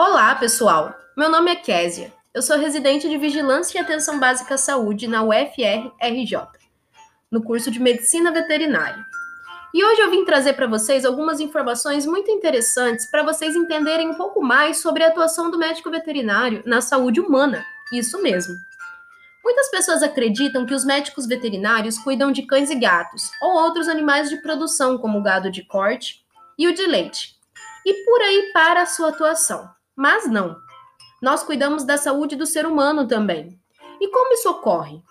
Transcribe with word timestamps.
Olá, 0.00 0.32
pessoal. 0.36 0.94
Meu 1.16 1.28
nome 1.28 1.50
é 1.50 1.56
Késia. 1.56 2.12
Eu 2.32 2.40
sou 2.40 2.56
residente 2.56 3.08
de 3.08 3.18
Vigilância 3.18 3.76
e 3.76 3.80
Atenção 3.80 4.20
Básica 4.20 4.54
à 4.54 4.56
Saúde 4.56 5.08
na 5.08 5.24
UFR-RJ, 5.24 6.38
no 7.28 7.42
curso 7.42 7.68
de 7.68 7.80
Medicina 7.80 8.30
Veterinária. 8.30 9.04
E 9.74 9.84
hoje 9.84 10.00
eu 10.00 10.08
vim 10.08 10.24
trazer 10.24 10.52
para 10.52 10.68
vocês 10.68 11.04
algumas 11.04 11.40
informações 11.40 12.06
muito 12.06 12.30
interessantes 12.30 13.10
para 13.10 13.24
vocês 13.24 13.56
entenderem 13.56 14.08
um 14.08 14.14
pouco 14.14 14.40
mais 14.40 14.80
sobre 14.80 15.02
a 15.02 15.08
atuação 15.08 15.50
do 15.50 15.58
médico 15.58 15.90
veterinário 15.90 16.62
na 16.64 16.80
saúde 16.80 17.20
humana. 17.20 17.66
Isso 17.92 18.22
mesmo. 18.22 18.54
Muitas 19.42 19.68
pessoas 19.68 20.00
acreditam 20.00 20.64
que 20.64 20.74
os 20.74 20.84
médicos 20.84 21.26
veterinários 21.26 21.98
cuidam 21.98 22.30
de 22.30 22.42
cães 22.42 22.70
e 22.70 22.76
gatos, 22.76 23.32
ou 23.42 23.50
outros 23.50 23.88
animais 23.88 24.30
de 24.30 24.36
produção, 24.42 24.96
como 24.96 25.18
o 25.18 25.22
gado 25.24 25.50
de 25.50 25.64
corte 25.64 26.24
e 26.56 26.68
o 26.68 26.72
de 26.72 26.86
leite. 26.86 27.34
E 27.84 28.04
por 28.04 28.22
aí 28.22 28.52
para 28.52 28.82
a 28.82 28.86
sua 28.86 29.08
atuação. 29.08 29.76
Mas 29.98 30.30
não. 30.30 30.56
Nós 31.20 31.42
cuidamos 31.42 31.82
da 31.82 31.96
saúde 31.96 32.36
do 32.36 32.46
ser 32.46 32.64
humano 32.64 33.08
também. 33.08 33.58
E 34.00 34.08
como 34.12 34.32
isso 34.32 34.48
ocorre? 34.48 35.02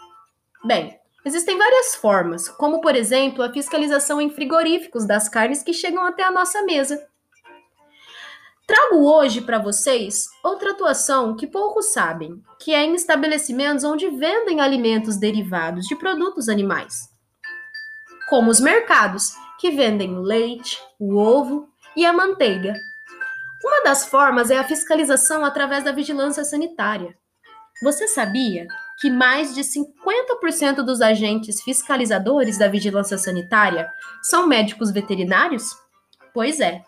Bem, 0.63 0.97
existem 1.25 1.57
várias 1.57 1.93
formas, 1.93 2.47
como 2.47 2.79
por 2.79 2.95
exemplo 2.95 3.43
a 3.43 3.51
fiscalização 3.51 4.21
em 4.21 4.29
frigoríficos 4.29 5.05
das 5.05 5.27
carnes 5.27 5.61
que 5.61 5.73
chegam 5.73 6.05
até 6.05 6.23
a 6.23 6.31
nossa 6.31 6.61
mesa. 6.61 7.05
Trago 8.65 9.05
hoje 9.05 9.41
para 9.41 9.59
vocês 9.59 10.29
outra 10.41 10.71
atuação 10.71 11.35
que 11.35 11.47
poucos 11.47 11.87
sabem, 11.87 12.41
que 12.57 12.73
é 12.73 12.85
em 12.85 12.95
estabelecimentos 12.95 13.83
onde 13.83 14.09
vendem 14.09 14.61
alimentos 14.61 15.17
derivados 15.17 15.85
de 15.85 15.97
produtos 15.97 16.47
animais, 16.47 17.09
como 18.29 18.49
os 18.49 18.61
mercados, 18.61 19.33
que 19.59 19.69
vendem 19.69 20.17
o 20.17 20.21
leite, 20.21 20.81
o 20.97 21.17
ovo 21.17 21.67
e 21.93 22.05
a 22.05 22.13
manteiga. 22.13 22.73
Uma 23.63 23.83
das 23.83 24.07
formas 24.07 24.51
é 24.51 24.57
a 24.57 24.63
fiscalização 24.63 25.43
através 25.43 25.83
da 25.83 25.91
vigilância 25.91 26.43
sanitária. 26.43 27.17
Você 27.81 28.07
sabia 28.07 28.67
que 28.99 29.09
mais 29.09 29.53
de 29.53 29.61
50% 29.61 30.83
dos 30.83 31.01
agentes 31.01 31.61
fiscalizadores 31.61 32.57
da 32.57 32.67
vigilância 32.67 33.17
sanitária 33.17 33.89
são 34.23 34.47
médicos 34.47 34.91
veterinários? 34.91 35.75
Pois 36.33 36.59
é. 36.59 36.81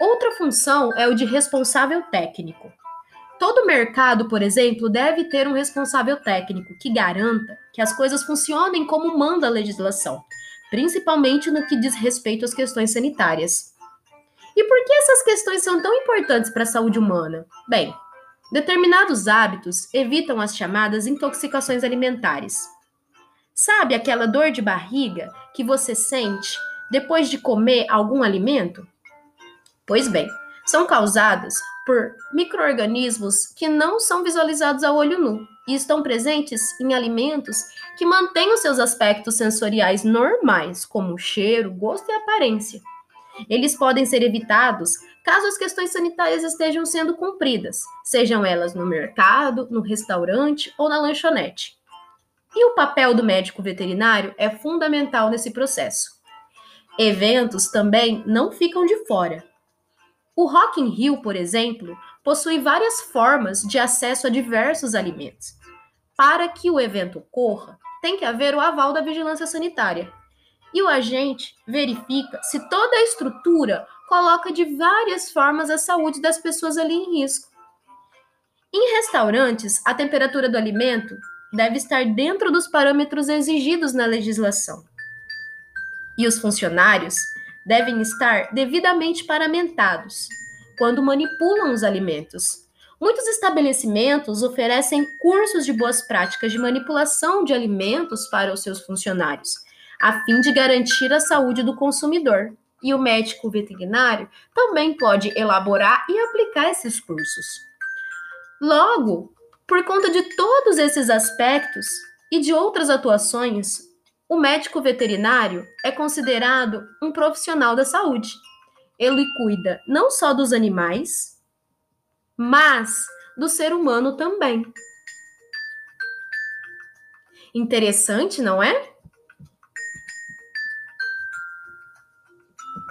Outra 0.00 0.32
função 0.32 0.90
é 0.96 1.06
o 1.06 1.14
de 1.14 1.24
responsável 1.24 2.02
técnico. 2.10 2.72
Todo 3.38 3.66
mercado, 3.66 4.28
por 4.28 4.40
exemplo, 4.42 4.88
deve 4.88 5.24
ter 5.24 5.46
um 5.48 5.52
responsável 5.52 6.16
técnico 6.16 6.76
que 6.78 6.92
garanta 6.92 7.58
que 7.72 7.82
as 7.82 7.92
coisas 7.92 8.22
funcionem 8.22 8.86
como 8.86 9.18
manda 9.18 9.46
a 9.46 9.50
legislação, 9.50 10.22
principalmente 10.70 11.50
no 11.50 11.66
que 11.66 11.76
diz 11.76 11.94
respeito 11.94 12.44
às 12.44 12.54
questões 12.54 12.92
sanitárias. 12.92 13.72
E 14.56 14.64
por 14.64 14.84
que 14.84 14.91
questões 15.22 15.62
são 15.62 15.80
tão 15.82 15.92
importantes 15.94 16.50
para 16.50 16.62
a 16.62 16.66
saúde 16.66 16.98
humana? 16.98 17.46
Bem, 17.68 17.94
determinados 18.52 19.28
hábitos 19.28 19.92
evitam 19.92 20.40
as 20.40 20.56
chamadas 20.56 21.06
intoxicações 21.06 21.84
alimentares. 21.84 22.68
Sabe 23.54 23.94
aquela 23.94 24.26
dor 24.26 24.50
de 24.50 24.62
barriga 24.62 25.28
que 25.54 25.62
você 25.62 25.94
sente 25.94 26.58
depois 26.90 27.28
de 27.28 27.38
comer 27.38 27.86
algum 27.88 28.22
alimento? 28.22 28.86
Pois 29.86 30.08
bem, 30.08 30.28
são 30.66 30.86
causadas 30.86 31.54
por 31.84 32.14
microorganismos 32.32 33.46
que 33.46 33.68
não 33.68 33.98
são 33.98 34.22
visualizados 34.22 34.84
a 34.84 34.92
olho 34.92 35.18
nu 35.18 35.46
e 35.66 35.74
estão 35.74 36.02
presentes 36.02 36.60
em 36.80 36.94
alimentos 36.94 37.64
que 37.96 38.06
mantêm 38.06 38.52
os 38.52 38.60
seus 38.60 38.78
aspectos 38.78 39.36
sensoriais 39.36 40.04
normais, 40.04 40.84
como 40.84 41.18
cheiro, 41.18 41.70
gosto 41.72 42.10
e 42.10 42.14
aparência. 42.14 42.80
Eles 43.48 43.76
podem 43.76 44.04
ser 44.04 44.22
evitados 44.22 44.92
caso 45.24 45.46
as 45.46 45.56
questões 45.56 45.90
sanitárias 45.90 46.42
estejam 46.42 46.84
sendo 46.84 47.14
cumpridas, 47.14 47.82
sejam 48.04 48.44
elas 48.44 48.74
no 48.74 48.84
mercado, 48.86 49.68
no 49.70 49.80
restaurante 49.80 50.72
ou 50.76 50.88
na 50.88 51.00
lanchonete. 51.00 51.76
E 52.54 52.64
o 52.66 52.74
papel 52.74 53.14
do 53.14 53.24
médico 53.24 53.62
veterinário 53.62 54.34
é 54.36 54.50
fundamental 54.50 55.30
nesse 55.30 55.50
processo. 55.52 56.20
Eventos 56.98 57.70
também 57.70 58.22
não 58.26 58.52
ficam 58.52 58.84
de 58.84 59.06
fora. 59.06 59.42
O 60.36 60.46
Rock 60.46 60.80
in 60.80 60.88
Rio, 60.88 61.22
por 61.22 61.36
exemplo, 61.36 61.96
possui 62.22 62.58
várias 62.58 63.00
formas 63.00 63.62
de 63.62 63.78
acesso 63.78 64.26
a 64.26 64.30
diversos 64.30 64.94
alimentos. 64.94 65.54
Para 66.16 66.48
que 66.48 66.70
o 66.70 66.78
evento 66.78 67.18
ocorra, 67.18 67.78
tem 68.02 68.18
que 68.18 68.24
haver 68.24 68.54
o 68.54 68.60
aval 68.60 68.92
da 68.92 69.00
vigilância 69.00 69.46
sanitária, 69.46 70.12
e 70.74 70.82
o 70.82 70.88
agente 70.88 71.54
verifica 71.66 72.42
se 72.42 72.58
toda 72.68 72.96
a 72.96 73.02
estrutura 73.02 73.86
coloca 74.08 74.52
de 74.52 74.64
várias 74.76 75.30
formas 75.30 75.70
a 75.70 75.78
saúde 75.78 76.20
das 76.20 76.38
pessoas 76.38 76.76
ali 76.76 76.94
em 76.94 77.20
risco. 77.20 77.50
Em 78.74 78.96
restaurantes, 78.96 79.80
a 79.84 79.94
temperatura 79.94 80.48
do 80.48 80.56
alimento 80.56 81.16
deve 81.52 81.76
estar 81.76 82.04
dentro 82.14 82.50
dos 82.50 82.66
parâmetros 82.66 83.28
exigidos 83.28 83.92
na 83.92 84.06
legislação. 84.06 84.82
E 86.18 86.26
os 86.26 86.38
funcionários 86.38 87.16
devem 87.66 88.00
estar 88.00 88.52
devidamente 88.52 89.24
paramentados 89.24 90.28
quando 90.78 91.02
manipulam 91.02 91.72
os 91.72 91.84
alimentos. 91.84 92.62
Muitos 93.00 93.26
estabelecimentos 93.26 94.42
oferecem 94.42 95.06
cursos 95.18 95.64
de 95.66 95.72
boas 95.72 96.02
práticas 96.02 96.52
de 96.52 96.58
manipulação 96.58 97.44
de 97.44 97.52
alimentos 97.52 98.26
para 98.28 98.52
os 98.52 98.62
seus 98.62 98.80
funcionários 98.80 99.54
a 100.02 100.24
fim 100.24 100.40
de 100.40 100.52
garantir 100.52 101.12
a 101.12 101.20
saúde 101.20 101.62
do 101.62 101.76
consumidor. 101.76 102.52
E 102.82 102.92
o 102.92 102.98
médico 102.98 103.48
veterinário 103.48 104.28
também 104.52 104.96
pode 104.96 105.32
elaborar 105.38 106.04
e 106.08 106.18
aplicar 106.18 106.68
esses 106.68 106.98
cursos. 106.98 107.46
Logo, 108.60 109.32
por 109.68 109.84
conta 109.84 110.10
de 110.10 110.34
todos 110.34 110.78
esses 110.78 111.08
aspectos 111.08 111.86
e 112.32 112.40
de 112.40 112.52
outras 112.52 112.90
atuações, 112.90 113.78
o 114.28 114.36
médico 114.36 114.82
veterinário 114.82 115.64
é 115.84 115.92
considerado 115.92 116.84
um 117.00 117.12
profissional 117.12 117.76
da 117.76 117.84
saúde. 117.84 118.32
Ele 118.98 119.24
cuida 119.36 119.80
não 119.86 120.10
só 120.10 120.34
dos 120.34 120.52
animais, 120.52 121.40
mas 122.36 123.06
do 123.36 123.48
ser 123.48 123.72
humano 123.72 124.16
também. 124.16 124.64
Interessante, 127.54 128.42
não 128.42 128.60
é? 128.60 128.91